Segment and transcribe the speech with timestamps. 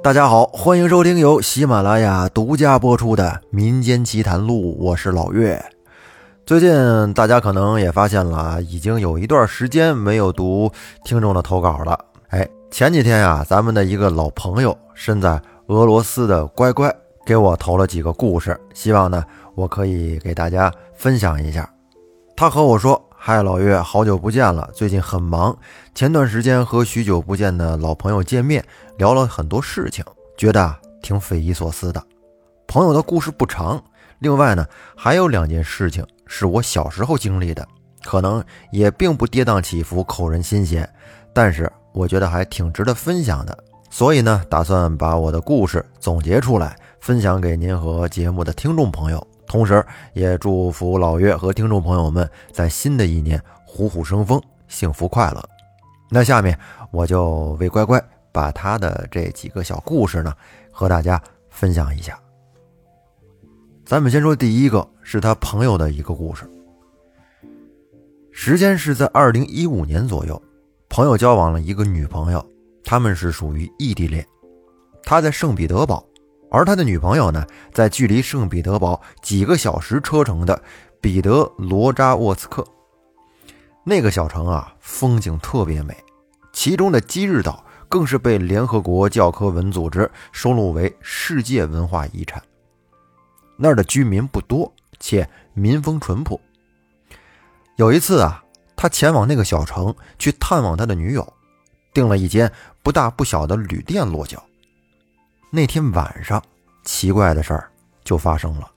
[0.00, 5.62] 大家好，欢迎收听由喜马拉雅独家播出的《民间奇谈录》，我是老岳。
[6.46, 10.70] 最近大家可能也发现了，已经有一段时间没有读
[11.04, 11.98] 听众的投稿了。
[12.28, 16.94] 哎，前几天呀，咱们的一个老朋友，身在俄罗斯的乖乖，
[17.26, 19.24] 给我投了几个故事，希望呢，
[19.56, 21.68] 我可以给大家分享一下。
[22.36, 23.02] 他和我说。
[23.20, 25.54] 嗨，老岳，好久不见了，最近很忙。
[25.92, 28.64] 前段时间和许久不见的老朋友见面，
[28.96, 30.04] 聊了很多事情，
[30.38, 32.00] 觉得挺匪夷所思的。
[32.68, 33.82] 朋友的故事不长，
[34.20, 34.64] 另外呢，
[34.96, 37.66] 还有两件事情是我小时候经历的，
[38.04, 40.88] 可能也并不跌宕起伏、扣人心弦，
[41.34, 43.58] 但是我觉得还挺值得分享的。
[43.90, 49.26] 所以呢，打算把我的故事总结出来，分享给您和节目的听众朋友。
[49.48, 55.42] 同时，也祝福老岳和听众朋友们在新的一年虎虎生风、幸福快乐。
[56.10, 56.56] 那下面
[56.90, 60.34] 我就为乖乖把他的这几个小故事呢，
[60.70, 62.18] 和大家分享一下。
[63.86, 66.48] 咱们先说第一个，是他朋友的一个故事。
[68.30, 70.40] 时间是在二零一五年左右，
[70.90, 72.46] 朋友交往了一个女朋友，
[72.84, 74.24] 他们是属于异地恋，
[75.02, 76.04] 他在圣彼得堡。
[76.50, 80.62] 而他的女朋友呢，在距离圣彼得堡几个小时车程的
[81.00, 82.66] 彼得罗扎沃茨克
[83.84, 85.96] 那个小城啊，风景特别美，
[86.52, 92.42] 其中的基日岛更是被联合国教科文组织收录为世界文化遗产。
[93.56, 96.40] 那儿的居民不多，且民风淳朴。
[97.76, 98.42] 有一次啊，
[98.76, 101.32] 他前往那个小城去探望他的女友，
[101.92, 102.50] 订了一间
[102.82, 104.42] 不大不小的旅店落脚。
[105.50, 106.42] 那天晚上，
[106.84, 107.70] 奇怪的事儿
[108.04, 108.70] 就发生了。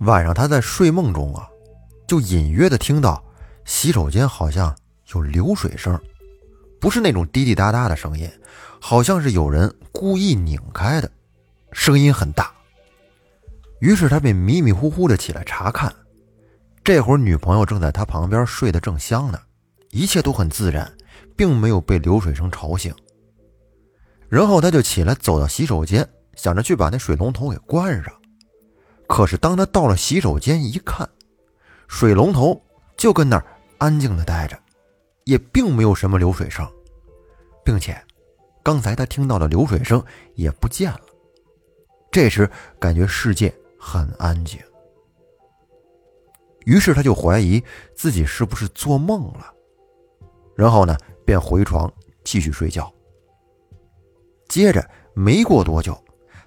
[0.00, 1.46] 晚上他在睡梦中啊，
[2.06, 3.22] 就隐约的听到
[3.66, 4.74] 洗手间好像
[5.12, 6.00] 有流水声，
[6.80, 8.30] 不是那种滴滴答答的声音，
[8.80, 11.10] 好像是有人故意拧开的，
[11.72, 12.50] 声音很大。
[13.80, 15.94] 于是他便迷迷糊糊的起来查看，
[16.82, 19.38] 这会儿女朋友正在他旁边睡得正香呢，
[19.90, 20.90] 一切都很自然，
[21.36, 22.94] 并没有被流水声吵醒。
[24.28, 28.12] 然后他就起来走到洗手间，想着去把那水龙头给关上。
[29.06, 31.08] 可是当他到了洗手间一看，
[31.86, 32.60] 水龙头
[32.96, 33.44] 就跟那儿
[33.78, 34.58] 安静的待着，
[35.24, 36.68] 也并没有什么流水声，
[37.64, 37.96] 并且
[38.64, 40.04] 刚才他听到的流水声
[40.34, 41.00] 也不见了。
[42.10, 42.50] 这时
[42.80, 44.58] 感觉世界很安静，
[46.64, 47.62] 于是他就怀疑
[47.94, 49.52] 自己是不是做梦了，
[50.56, 51.92] 然后呢便回床
[52.24, 52.92] 继续睡觉。
[54.48, 55.96] 接着没过多久，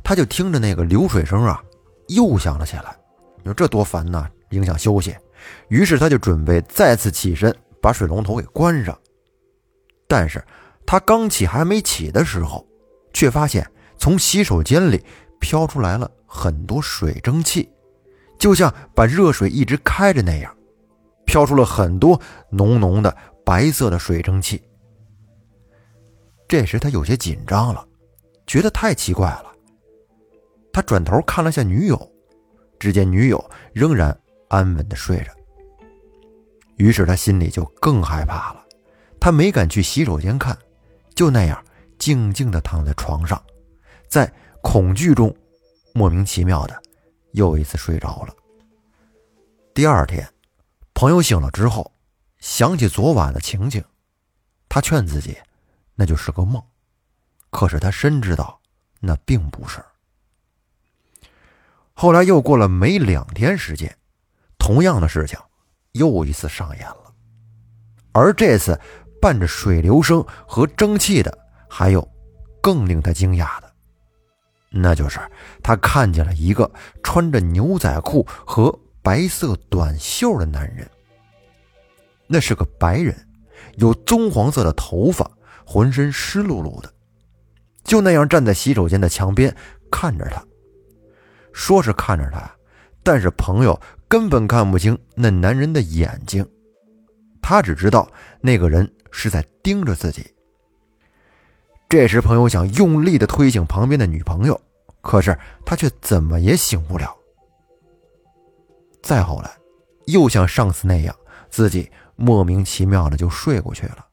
[0.04, 1.62] 他就听着那个流水声啊，
[2.08, 2.96] 又响了起来。
[3.38, 5.16] 你说这多烦呐，影响休息。
[5.70, 8.98] 于是他就准备再次起身把水龙头给关上。
[10.08, 10.44] 但是
[10.86, 12.66] 他刚起还没起的时候，
[13.14, 13.66] 却发现
[13.98, 15.04] 从洗手间里
[15.40, 17.70] 飘出来了很多水蒸气，
[18.38, 20.54] 就像把热水一直开着那样，
[21.26, 24.62] 飘出了很多浓浓的白色的水蒸气。
[26.48, 27.86] 这时他有些紧张了。
[28.50, 29.54] 觉得太奇怪了，
[30.74, 32.12] 他转头看了下女友，
[32.80, 35.32] 只见女友仍然安稳的睡着。
[36.78, 38.66] 于是他心里就更害怕了，
[39.20, 40.58] 他没敢去洗手间看，
[41.14, 41.64] 就那样
[42.00, 43.40] 静静的躺在床上，
[44.08, 44.34] 在
[44.64, 45.31] 恐惧中，
[45.94, 46.81] 莫名其妙的
[47.34, 48.34] 又一次睡着了。
[49.76, 50.28] 第二天，
[50.96, 51.92] 朋友醒了之后，
[52.40, 53.84] 想起昨晚的情景，
[54.68, 55.38] 他劝自己，
[55.94, 56.60] 那就是个梦。
[57.50, 58.60] 可是他深知道，
[59.00, 59.84] 那并不是。
[61.94, 63.94] 后来又过了没两天时间，
[64.58, 65.38] 同样的事情
[65.94, 67.14] 又一次上演了，
[68.14, 68.80] 而这次
[69.22, 71.38] 伴着水流声和蒸汽的，
[71.70, 72.08] 还有
[72.62, 73.74] 更令他惊讶的，
[74.70, 75.20] 那就是
[75.62, 76.72] 他看见了一个
[77.04, 80.90] 穿着牛仔裤和白色短袖的男人。
[82.28, 83.28] 那是个白人，
[83.75, 85.30] 有棕黄色的头发，
[85.66, 86.94] 浑身湿漉漉的。
[87.84, 89.56] 就那样站在洗手间的墙边
[89.92, 90.44] 看着他，
[91.54, 92.50] 说是看着他，
[93.04, 96.48] 但是朋友根本看不清那男人的眼睛，
[97.42, 98.08] 他只知道
[98.42, 100.26] 那个人是在盯着自己。
[101.88, 104.60] 这时，朋友想用力的推醒旁边的女朋友，
[105.02, 107.16] 可是他却怎么也醒不了。
[109.02, 109.52] 再后来，
[110.06, 111.16] 又像上次那样，
[111.50, 111.92] 自己。
[112.22, 114.06] 莫名其妙的就睡过去了。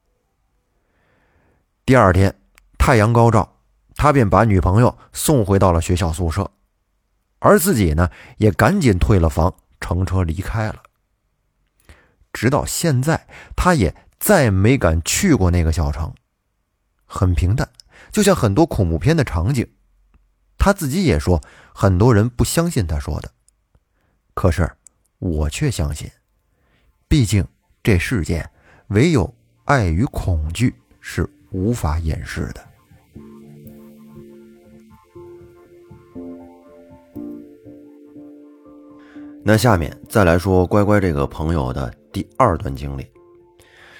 [1.85, 2.33] 第二天，
[2.77, 3.56] 太阳高照。
[3.97, 6.51] 他便把女朋友送回到了学校宿舍，
[7.39, 10.83] 而自己呢，也赶紧退了房，乘车离开了。
[12.31, 16.13] 直到现在，他也再没敢去过那个小城，
[17.05, 17.67] 很平淡，
[18.11, 19.67] 就像很多恐怖片的场景。
[20.59, 21.41] 他自己也说，
[21.73, 23.31] 很多人不相信他说的，
[24.35, 24.71] 可是
[25.17, 26.09] 我却相信。
[27.07, 27.47] 毕竟
[27.81, 28.47] 这世间
[28.89, 29.33] 唯有
[29.65, 32.66] 爱与恐惧是无法掩饰的。
[39.47, 43.09] 那下面再来说乖乖这个朋友的第二段经历，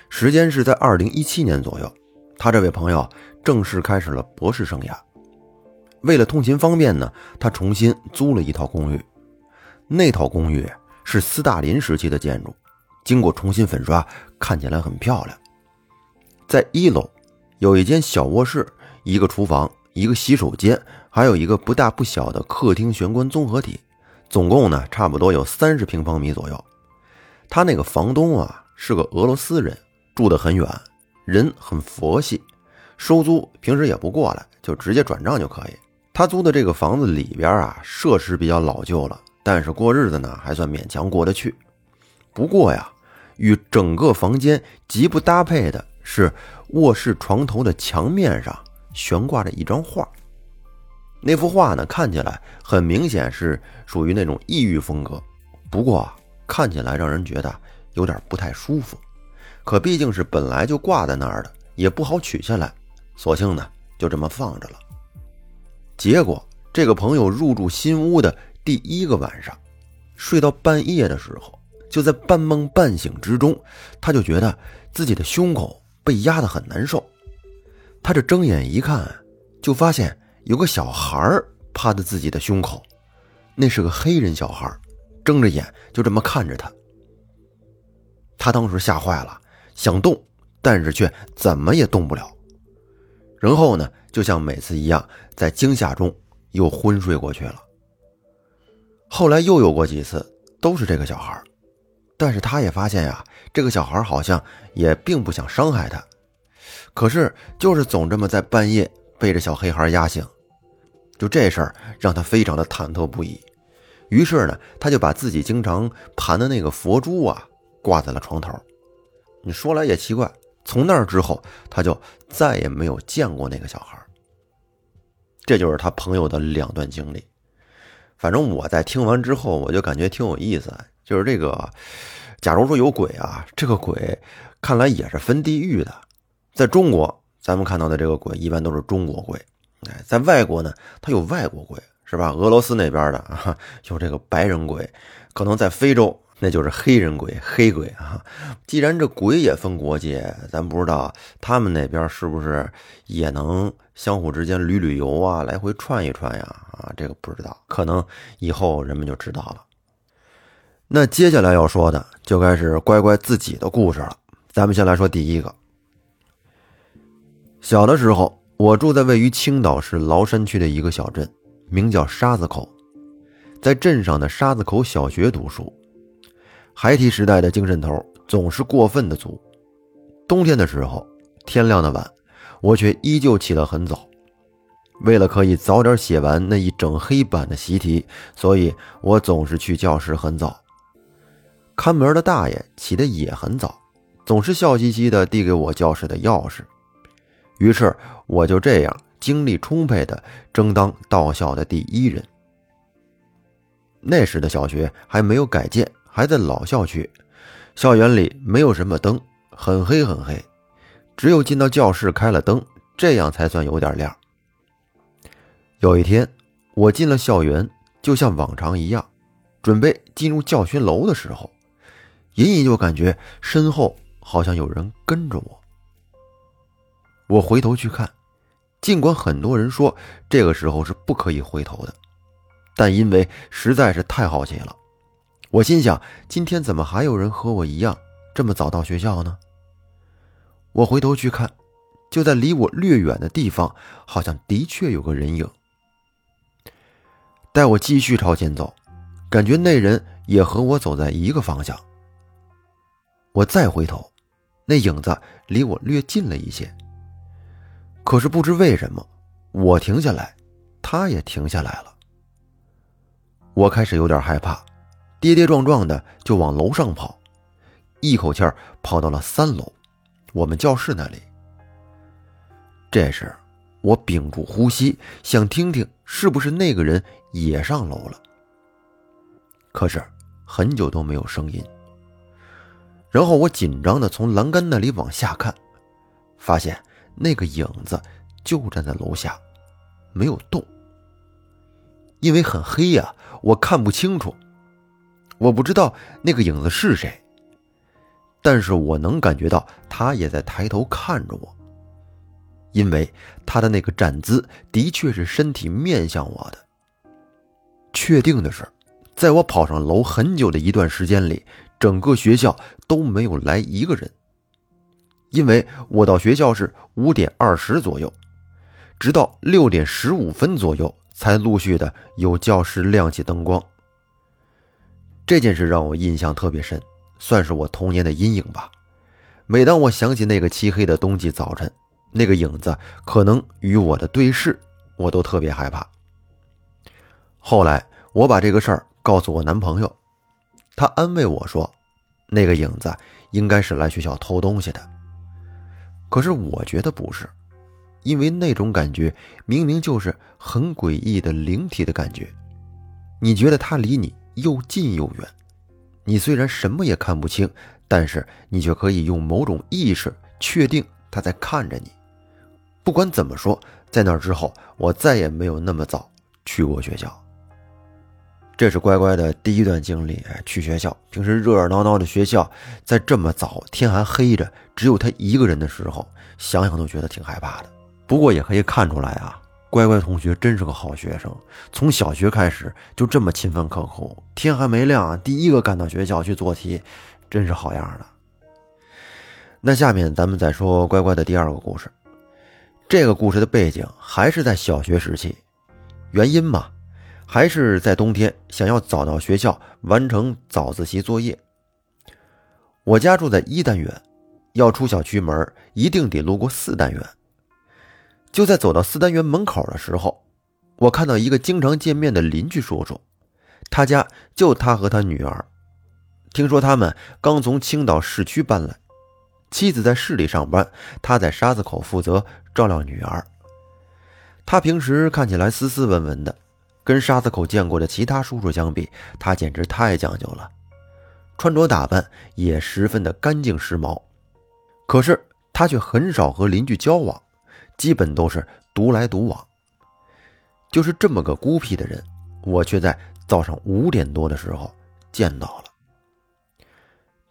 [0.10, 1.90] 时间是在二零一七年左右，
[2.38, 3.08] 他这位朋友
[3.46, 4.94] 正式开始了博士生涯。
[6.02, 7.10] 为了通勤方便呢，
[7.40, 9.02] 他重新租了一套公寓。
[9.88, 10.70] 那套公寓
[11.06, 12.54] 是斯大林时期的建筑，
[13.06, 14.06] 经过重新粉刷，
[14.38, 15.38] 看起来很漂亮。
[16.46, 17.10] 在一楼
[17.60, 18.68] 有一间小卧室、
[19.06, 20.78] 一个厨房、一个洗手间，
[21.10, 23.80] 还有一个不大不小的客厅玄关综合体。
[24.30, 26.66] 总共呢，差不多有三十平方米左右。
[27.50, 29.78] 他那个房东啊是个俄罗斯人，
[30.16, 30.68] 住得很远，
[31.26, 32.44] 人很佛系，
[32.98, 35.74] 收租平时也不过来，就直接转账就可以。
[36.14, 41.56] 他租的这个房子里边啊，设施比较老旧了，但是过日子呢还算勉强过得去。
[42.34, 42.90] 不过呀，
[43.38, 46.32] 与整个房间极不搭配的是，
[46.70, 48.58] 卧室床头的墙面上
[48.94, 50.08] 悬挂着一张画。
[51.20, 55.22] 那幅画呢，看起来很明显是属于那种异域风格，
[55.70, 56.10] 不过
[56.46, 57.54] 看起来让人觉得
[57.94, 58.96] 有点不太舒服。
[59.64, 62.72] 可毕竟是本来就挂在那儿的，也不好取下来，
[63.16, 63.68] 索性呢
[63.98, 64.76] 就这么放着了。
[65.98, 66.42] 结果
[66.72, 68.34] 这个朋友入住新屋的
[68.64, 69.58] 第一个晚上，
[70.16, 71.60] 睡到半夜的时候，
[71.90, 73.60] 就在半梦半醒之中，
[74.00, 74.56] 他就觉得
[74.94, 77.04] 自己的胸口被压得很难受。
[78.04, 79.14] 他这睁眼一看，
[79.64, 80.16] 就发现。
[80.48, 81.38] 有个小孩
[81.74, 82.82] 趴在自己的胸口，
[83.54, 84.74] 那是个黑人小孩，
[85.26, 86.72] 睁着眼就这么看着他。
[88.38, 89.42] 他当时吓坏了，
[89.76, 90.18] 想动，
[90.62, 92.32] 但是却怎么也动不了。
[93.42, 95.06] 然后呢，就像每次一样，
[95.36, 96.16] 在惊吓中
[96.52, 97.62] 又昏睡过去了。
[99.10, 100.26] 后来又有过几次，
[100.62, 101.44] 都是这个小孩，
[102.16, 103.22] 但是他也发现呀，
[103.52, 104.42] 这个小孩好像
[104.74, 106.02] 也并不想伤害他，
[106.94, 108.90] 可是就是总这么在半夜
[109.20, 110.26] 被这小黑孩压醒。
[111.18, 113.40] 就这事儿让他非常的忐忑不已，
[114.10, 117.44] 于是呢，他就把自己经常盘的那个佛珠啊
[117.82, 118.58] 挂在了床头。
[119.44, 120.32] 你说来也奇怪，
[120.66, 122.00] 从那儿之后，他就
[122.30, 123.98] 再也没有见过那个小孩。
[125.46, 127.24] 这就是他朋友的两段经历。
[128.18, 130.74] 反正我在听完之后，我就感觉挺有意思。
[131.06, 131.70] 就是这个，
[132.42, 134.20] 假如说有鬼啊，这个鬼
[134.62, 135.94] 看来也是分地域的。
[136.54, 139.40] 在中国，咱们看到的这个鬼一般都是中国鬼。
[140.06, 142.32] 在外国呢，它有外国鬼，是吧？
[142.32, 143.58] 俄罗斯那边的啊，
[143.90, 144.90] 有这个白人鬼，
[145.34, 148.24] 可能在非洲那就是黑人鬼、黑鬼啊。
[148.66, 152.70] 既然这鬼也分国界，咱不知道他们那边是不是
[153.08, 156.44] 也能相互之间旅旅游啊，来回串一串呀？
[156.72, 158.06] 啊，这个不知道，可能
[158.40, 159.64] 以后人们就知道了。
[160.88, 164.16] 那接下来要说的就该是乖乖自己的故事了。
[164.52, 165.54] 咱们先来说第一个，
[167.60, 168.42] 小的时候。
[168.58, 171.32] 我住在位于青岛市崂山区的一个小镇，
[171.70, 172.68] 名叫沙子口，
[173.62, 175.72] 在镇上的沙子口小学读书。
[176.74, 179.40] 孩提时代的精神头总是过分的足。
[180.28, 181.06] 冬天的时候，
[181.46, 182.04] 天亮的晚，
[182.60, 184.08] 我却依旧起得很早。
[185.02, 188.04] 为了可以早点写完那一整黑板的习题，
[188.36, 190.60] 所以我总是去教室很早。
[191.76, 193.80] 看门的大爷起得也很早，
[194.26, 196.62] 总是笑嘻嘻地递给我教室的钥匙。
[197.60, 197.96] 于是
[198.26, 200.22] 我就这样精力充沛地
[200.54, 202.24] 争当到校的第一人。
[204.00, 207.10] 那时的小学还没有改建，还在老校区，
[207.76, 210.44] 校园里没有什么灯，很黑很黑，
[211.18, 212.64] 只有进到教室开了灯，
[212.96, 214.16] 这样才算有点亮。
[215.80, 216.28] 有一天，
[216.76, 217.68] 我进了校园，
[218.02, 219.04] 就像往常一样，
[219.62, 221.52] 准备进入教学楼的时候，
[222.36, 225.57] 隐隐就感觉身后好像有人跟着我。
[227.28, 228.10] 我回头去看，
[228.82, 229.96] 尽管很多人说
[230.30, 231.94] 这个时候是不可以回头的，
[232.76, 234.76] 但因为实在是太好奇了，
[235.52, 237.98] 我心想：今天怎么还有人和我一样
[238.34, 239.38] 这么早到学校呢？
[240.72, 241.52] 我回头去看，
[242.10, 245.50] 就在离我略远的地方，好像的确有个人影。
[247.52, 248.74] 待我继续朝前走，
[249.30, 251.78] 感觉那人也和我走在一个方向。
[253.34, 254.10] 我再回头，
[254.66, 256.72] 那影子离我略近了一些。
[258.08, 259.06] 可是不知为什么，
[259.52, 260.34] 我停下来，
[260.82, 261.94] 他也停下来了。
[263.54, 264.64] 我开始有点害怕，
[265.20, 267.20] 跌跌撞撞的就往楼上跑，
[268.00, 268.50] 一口气
[268.82, 269.70] 跑到了三楼，
[270.32, 271.22] 我们教室那里。
[272.90, 273.36] 这时，
[273.82, 278.18] 我屏住呼吸，想听听是不是那个人也上楼了。
[279.74, 280.02] 可是
[280.46, 281.62] 很久都没有声音。
[283.12, 285.54] 然后我紧张的从栏杆那里往下看，
[286.38, 286.82] 发现
[287.18, 288.02] 那个影子
[288.44, 289.38] 就站在楼下，
[290.14, 290.64] 没有动。
[292.20, 294.36] 因为很黑呀，我看不清楚。
[295.38, 297.22] 我不知道那个影子是谁，
[298.42, 301.56] 但是我能感觉到他也在抬头看着我。
[302.74, 303.12] 因为
[303.46, 306.58] 他的那个站姿的确是身体面向我的。
[307.94, 308.68] 确定的是，
[309.16, 311.44] 在我跑上楼很久的一段时间里，
[311.80, 312.56] 整个学校
[312.88, 314.12] 都没有来一个人。
[315.32, 318.12] 因为我到学校是五点二十左右，
[319.00, 323.62] 直到六点十五分左右才陆续的有教室亮起灯光。
[325.26, 326.82] 这件事让我印象特别深，
[327.20, 328.72] 算是我童年的阴影吧。
[329.46, 331.70] 每当我想起那个漆黑的冬季早晨，
[332.12, 334.58] 那个影子可能与我的对视，
[334.96, 335.86] 我都特别害怕。
[337.38, 339.96] 后来我把这个事儿告诉我男朋友，
[340.76, 341.70] 他安慰我说，
[342.28, 342.94] 那个影子
[343.32, 344.97] 应该是来学校偷东西的。
[346.10, 347.30] 可是我觉得不是，
[348.04, 349.14] 因为那种感觉
[349.46, 352.28] 明明就是很诡异的灵体的感觉，
[353.22, 354.14] 你觉得他离你？
[354.36, 355.28] 又近又远，
[356.04, 357.50] 你虽然什么也看不清，
[357.88, 361.92] 但是你却可以用某种意识确定他在看着你。
[362.84, 363.60] 不管怎么说，
[363.90, 366.08] 在那之后，我再也没有那么早
[366.46, 367.20] 去过学校。
[368.58, 370.96] 这是乖乖的第一段经历，去学校。
[371.12, 372.50] 平时热热闹闹的学校，
[372.84, 376.08] 在这么早天还黑着，只有他一个人的时候，
[376.40, 377.70] 想想都觉得挺害怕的。
[378.08, 379.40] 不过也可以看出来啊。
[379.70, 381.30] 乖乖同学真是个好学生，
[381.74, 386.82] 从小学开始就这么勤奋刻苦，天还没亮第一个赶到学校去做题，
[387.30, 388.06] 真是好样的。
[389.60, 391.92] 那下面咱们再说乖乖的第二个故事，
[392.88, 395.36] 这个故事的背景还是在小学时期，
[396.12, 396.68] 原因嘛，
[397.30, 401.38] 还是在冬天想要早到学校完成早自习作业。
[402.86, 404.02] 我家住在一单元，
[404.54, 407.06] 要出小区门一定得路过四单元。
[408.32, 410.24] 就在走到四单元门口的时候，
[410.78, 413.02] 我看到一个经常见面的邻居叔叔，
[413.70, 415.46] 他家就他和他女儿。
[416.32, 418.78] 听说他们刚从青岛市区搬来，
[419.52, 420.70] 妻子在市里上班，
[421.02, 423.26] 他在沙子口负责照料女儿。
[424.46, 426.34] 他平时看起来斯斯文文的，
[426.88, 428.90] 跟沙子口见过的其他叔叔相比，
[429.20, 430.50] 他简直太讲究了，
[431.38, 434.02] 穿着打扮也十分的干净时髦。
[434.88, 437.22] 可是他却很少和邻居交往。
[437.76, 439.46] 基本都是独来独往，
[440.72, 442.02] 就是这么个孤僻的人，
[442.44, 444.74] 我却在早上五点多的时候
[445.12, 445.66] 见到了。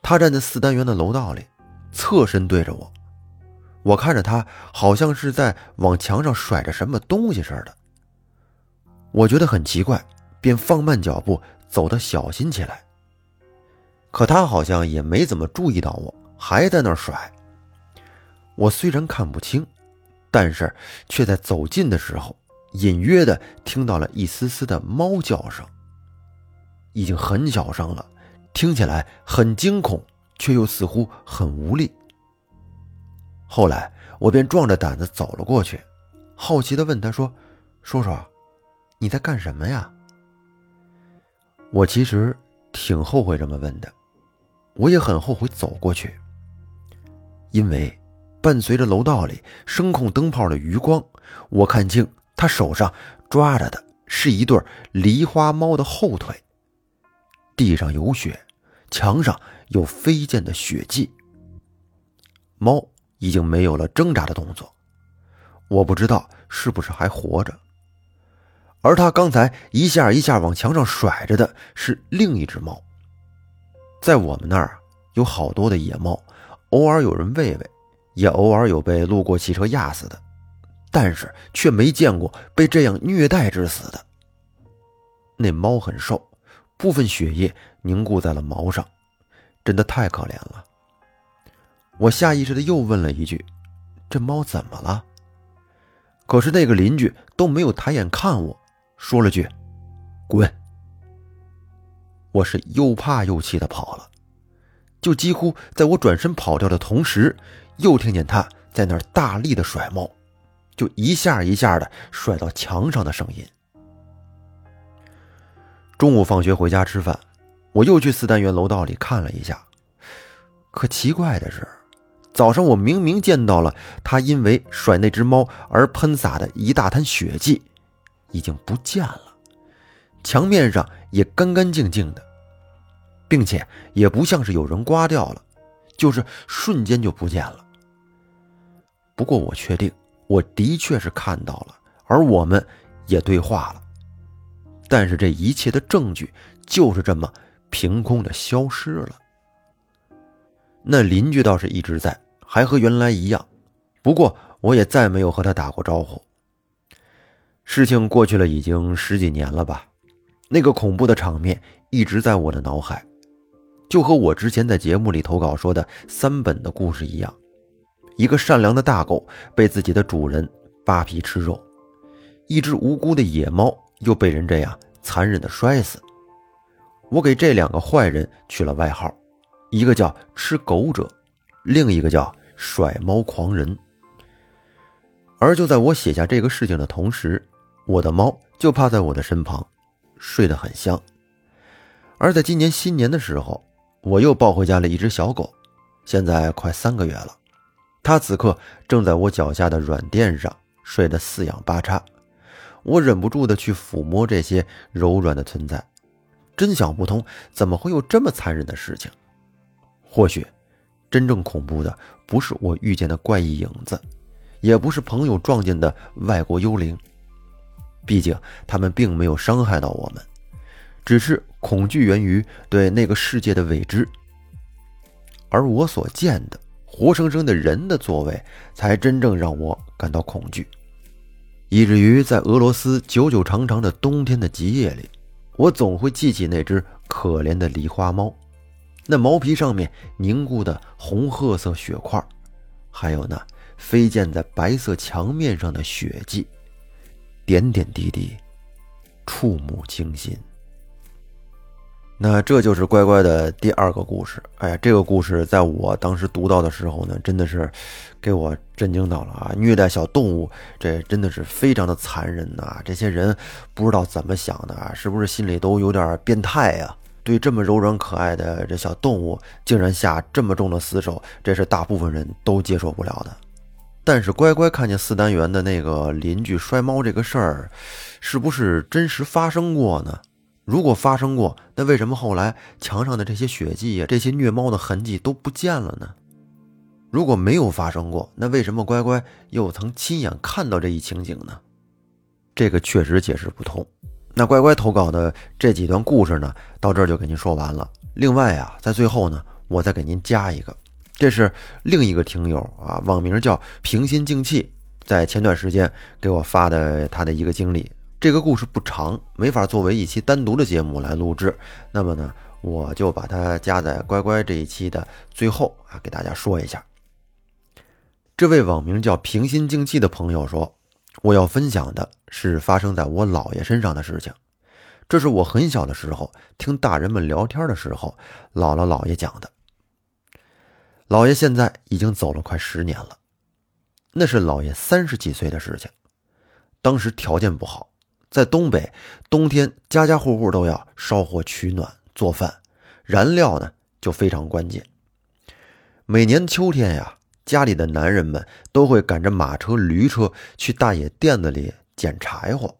[0.02, 1.46] 他站在四单元的楼道里，
[1.92, 2.92] 侧身对着我，
[3.82, 7.74] 我看着他，好像是在往墙上甩着什么东西似的。
[9.16, 10.04] 我觉得很奇怪，
[10.42, 12.84] 便放慢脚步，走得小心起来。
[14.10, 17.32] 可他好像也没怎么注意到我，还在那甩。
[18.56, 19.66] 我虽然看不清。
[20.28, 20.70] 但是
[21.08, 22.36] 却在走近的时候，
[22.72, 25.64] 隐约的听到了一丝丝的猫叫声。
[26.92, 28.04] 已经很小声了，
[28.52, 30.04] 听起来很惊恐，
[30.38, 31.90] 却又似乎很无力。
[33.46, 35.80] 后来我便壮着胆子走了过去，
[36.34, 37.32] 好奇的问他说
[37.80, 38.10] ：“叔叔，
[38.98, 39.90] 你在干什么呀？”
[41.72, 42.36] 我其实
[42.72, 43.92] 挺后悔这么问的，
[44.74, 46.14] 我也很后悔走过去，
[47.50, 47.96] 因为。
[48.42, 51.04] 伴随着楼道里声控灯泡的余光，
[51.48, 52.94] 我看清他手上
[53.28, 54.56] 抓着的是一对
[54.92, 56.44] 狸花猫的后腿。
[57.56, 58.38] 地上有血，
[58.88, 61.10] 墙上有飞溅的血迹。
[62.58, 62.86] 猫
[63.18, 64.72] 已经没有了挣扎的动作，
[65.66, 67.58] 我不知道是不是还活着。
[68.82, 72.80] 而他刚才一下一下往墙上甩着的是另一只猫。
[74.02, 74.78] 在我们那儿
[75.14, 76.22] 有好多的野猫，
[76.70, 77.70] 偶尔有人喂喂。
[78.14, 80.18] 也偶尔有被路过汽车压死的，
[80.90, 84.06] 但是却没见过被这样虐待致死的。
[85.36, 86.26] 那猫很瘦，
[86.78, 88.82] 部分血液凝固在了毛上，
[89.62, 90.64] 真的太可怜了。
[91.98, 93.44] 我下意识的又问了一句
[94.08, 95.04] ：“这猫怎么了？”
[96.24, 98.58] 可是那个邻居都没有抬眼看我，
[98.96, 99.48] 说了句
[100.28, 100.52] ：“滚。”
[102.32, 104.10] 我是又怕又气的跑了，
[105.00, 107.36] 就几乎在我转身跑掉的同时。
[107.78, 110.10] 又听见他在那儿大力的甩猫，
[110.76, 113.46] 就一下一下的甩到墙上的声音。
[115.98, 117.18] 中午放学回家吃饭，
[117.72, 119.62] 我又去四单元楼道里看了一下，
[120.70, 121.68] 可奇怪的是，
[122.32, 127.60] 早上我明明见到了他因为甩那只猫而喷洒的一大滩血迹，
[128.36, 129.34] 已经不见了，
[130.22, 132.22] 墙面上也干干净净的，
[133.26, 135.42] 并且也不像是有人刮掉了，
[135.96, 137.64] 就是瞬间就不见了。
[139.14, 139.90] 不过我确定，
[140.26, 141.74] 我的确是看到了，
[142.04, 142.64] 而我们
[143.06, 143.82] 也对话了，
[144.88, 146.32] 但是这一切的证据
[146.66, 147.32] 就是这么
[147.70, 149.16] 凭空的消失了。
[150.82, 152.16] 那邻居倒是一直在。
[152.48, 153.44] 还和原来一样，
[154.02, 156.22] 不过我也再没有和他打过招呼。
[157.66, 159.84] 事情过去了已经十几年了吧，
[160.48, 163.04] 那个恐怖的场面一直在我的脑海，
[163.90, 167.34] 就和我之前在节目里投稿说的三本的故事一样，
[168.16, 170.48] 一个善良的大狗被自己的主人
[170.84, 171.60] 扒皮吃肉，
[172.46, 176.00] 一只无辜的野猫又被人这样残忍的摔死。
[177.10, 179.14] 我给这两个坏人取了外号，
[179.70, 181.06] 一个叫吃狗者，
[181.64, 182.34] 另一个叫。
[182.58, 183.78] 甩猫狂人。
[185.38, 187.46] 而就在我写下这个事情的同时，
[187.86, 189.66] 我的猫就趴在我的身旁，
[190.18, 191.00] 睡得很香。
[192.18, 193.64] 而在今年新年的时候，
[194.02, 195.52] 我又抱回家了一只小狗，
[196.04, 197.36] 现在快三个月了。
[198.02, 202.02] 它此刻正在我脚下的软垫上睡得四仰八叉，
[202.82, 205.82] 我忍不住的去抚摸这些柔软的存在，
[206.56, 209.10] 真想不通怎么会有这么残忍的事情。
[210.02, 210.46] 或许。
[211.08, 213.98] 真正恐怖的不是我遇见的怪异影子，
[214.60, 216.98] 也不是朋友撞见的外国幽灵。
[218.06, 218.34] 毕竟
[218.66, 220.24] 他们并没有伤害到我们，
[221.04, 224.08] 只是恐惧源于对那个世界的未知。
[225.48, 228.40] 而我所见的活生生的人的座位，
[228.74, 230.66] 才真正让我感到恐惧，
[231.68, 235.08] 以至于在俄罗斯久久长长的冬天的极夜里，
[235.56, 238.34] 我总会记起那只可怜的狸花猫。
[239.06, 242.22] 那毛皮上面凝固的红褐色血块，
[242.90, 243.40] 还有那
[243.76, 246.44] 飞溅在白色墙面上的血迹，
[247.46, 248.36] 点点滴滴，
[249.24, 250.36] 触目惊心。
[252.18, 254.42] 那这就是乖乖的第二个故事。
[254.58, 257.70] 哎呀，这个故事在我当时读到的时候呢，真的是
[258.20, 259.52] 给我震惊到了啊！
[259.54, 262.80] 虐待小动物，这真的是非常的残忍呐！
[262.84, 263.36] 这些人
[263.74, 266.96] 不知道怎么想的啊，是不是心里都有点变态呀？
[267.22, 273.36] 对这么柔软可爱的这小动物，竟然下这么重的死手，这是大部分人都接受不了的。
[274.06, 277.68] 但是乖乖看见四单元的那个邻居摔猫这个事儿，
[278.20, 280.16] 是不是真实发生过呢？
[280.64, 286.08] 如果发生过，那为什么后来墙上的这些血迹呀，这些虐猫的痕迹都不见了呢？
[287.10, 291.58] 如果没有发生过，那为什么乖乖又曾亲眼看到这一情景呢？
[292.54, 293.84] 这个确实解释不通。
[294.34, 297.90] 那乖乖投稿的这几段故事呢，到这儿就给您说完了。
[298.14, 300.76] 另外啊，在最后呢，我再给您加一个，
[301.16, 301.50] 这是
[301.82, 307.90] 另一个听友啊，网名叫平心静气，在前段时间给我发的他的一个经历。
[308.20, 311.56] 这个故事不长，没法作为一期单独的节目来录制。
[311.90, 316.84] 那么呢，我就把它加在乖乖这一期的最后啊，给大家说一下。
[318.36, 320.72] 这位网名叫平心静气的朋友说。
[321.22, 324.30] 我要分享的是发生在我姥爷身上的事情。
[325.08, 328.14] 这是我很小的时候听大人们聊天的时候，
[328.52, 329.50] 姥姥姥爷讲的。
[331.08, 333.18] 姥爷现在已经走了快十年了，
[334.12, 335.90] 那是姥爷三十几岁的事情。
[336.82, 337.90] 当时条件不好，
[338.30, 338.92] 在东北，
[339.30, 342.62] 冬天家家户户都要烧火取暖做饭，
[343.04, 344.84] 燃料呢就非常关键。
[346.04, 347.14] 每年秋天呀。
[347.46, 352.76] 家里的男人们都会赶着马车、驴车去大野店子里捡柴火，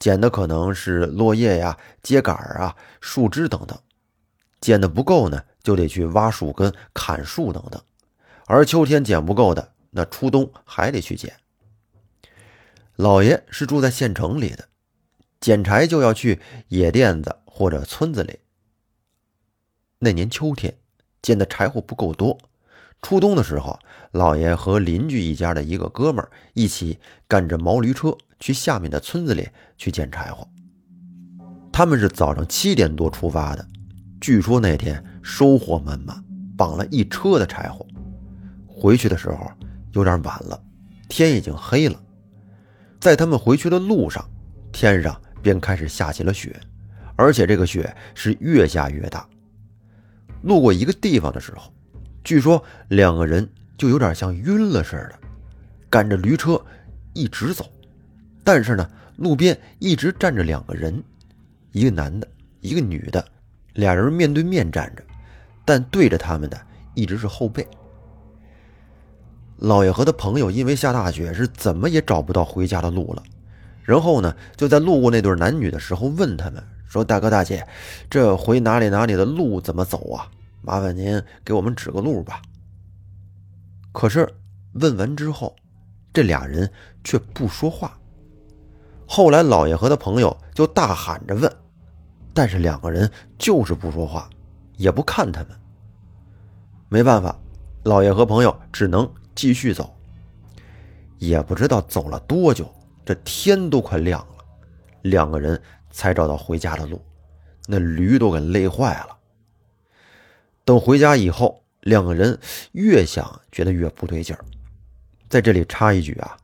[0.00, 3.78] 捡的可能是落叶呀、秸秆啊、树枝等等。
[4.60, 7.80] 捡的不够呢，就得去挖树根、砍树等等。
[8.46, 11.32] 而秋天捡不够的，那初冬还得去捡。
[12.96, 14.68] 老爷是住在县城里的，
[15.40, 18.38] 捡柴就要去野店子或者村子里。
[19.98, 20.76] 那年秋天，
[21.22, 22.38] 捡的柴火不够多。
[23.00, 23.78] 初冬的时候，
[24.12, 30.46] 老爷和邻居一家的一个哥们儿一起赶着毛驴车去下面的村子里去捡柴火。
[31.72, 33.66] 他们是早上七点多出发的，
[34.20, 36.22] 据说那天收获满满，
[36.56, 37.86] 绑了一车的柴火。
[38.66, 39.50] 回去的时候
[39.92, 40.60] 有点晚了，
[41.08, 41.98] 天已经黑了。
[43.00, 44.28] 在他们回去的路上，
[44.72, 46.58] 天上便开始下起了雪，
[47.16, 49.26] 而且这个雪是越下越大。
[50.42, 51.72] 路过一个地方的时候。
[52.24, 55.18] 据说两个人就有点像晕了似的，
[55.90, 56.64] 赶着驴车
[57.14, 57.68] 一直走，
[58.44, 61.02] 但是呢，路边一直站着两个人，
[61.72, 62.28] 一个男的，
[62.60, 63.26] 一个女的，
[63.72, 65.02] 俩人面对面站着，
[65.64, 66.60] 但对着他们的
[66.94, 67.66] 一直是后背。
[69.58, 73.22] 老爷和他朋友因为下大雪，是怎么也找不到回家的路了。
[73.84, 77.66] 然后呢，就在路过那对男女的时候，问他们说：“大哥大姐，
[78.10, 80.28] 这回哪里哪里的路怎么走啊？
[80.62, 82.42] 麻烦您给我们指个路吧。”
[83.92, 84.28] 可是
[84.74, 85.54] 问完之后，
[86.12, 86.70] 这俩人
[87.04, 87.98] 却不说话。
[89.06, 91.52] 后来老爷和他朋友就大喊着问，
[92.32, 94.30] 但是两个人就是不说话，
[94.82, 95.50] 也不看他们。
[96.88, 97.38] 没办法，
[97.84, 99.10] 老爷和朋友只能。
[99.34, 99.96] 继续走，
[101.18, 102.70] 也不知道走了多久，
[103.02, 104.44] 这天都快亮了，
[105.00, 105.58] 两个人
[105.90, 107.00] 才找到回家的路，
[107.66, 109.16] 那驴都给累坏了。
[110.66, 112.38] 等回家以后，两个人
[112.72, 114.44] 越想觉得越不对劲儿。
[115.30, 116.36] 在这里插一句啊，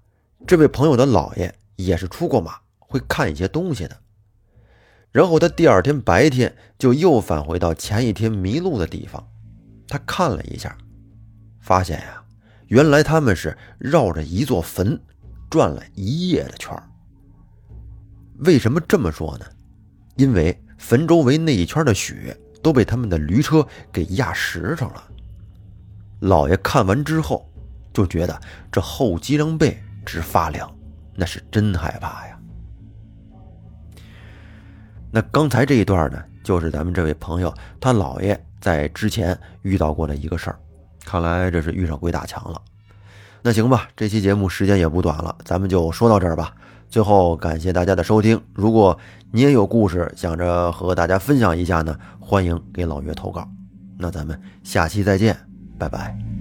[0.46, 3.94] 这位朋友的姥爷也是出过马，会看一些东西的。
[5.10, 9.26] 然后他第二天白天就又返回到前一天迷路的地方，
[9.88, 10.76] 他看了一下，
[11.60, 12.22] 发现呀。
[12.66, 15.00] 原来他们是绕着一座坟
[15.48, 16.70] 转了一夜的圈
[18.40, 19.46] 为什么这么说呢？
[20.16, 25.02] 因为坟周围那一圈的雪都被他们的驴车给压实上了。
[26.20, 27.50] 老爷看完之后
[27.92, 28.38] 就觉得
[28.70, 30.70] 这后脊梁背直发凉，
[31.14, 32.37] 那是真害怕呀。
[35.10, 40.58] 那刚才这一段呢，就是咱们这位朋友他姥爷在之前遇到过的一个事儿。
[41.04, 42.60] 看来这是遇上鬼打墙了，
[43.40, 46.52] 那行吧，这期节目时间也不短了，咱们就说到这儿吧。
[46.90, 48.98] 最后感谢大家的收听，如果
[49.30, 53.48] 你也有故事想着和大家分享一下呢，欢迎给老岳投稿。
[53.98, 55.36] 那咱们下期再见，
[55.78, 56.37] 拜拜。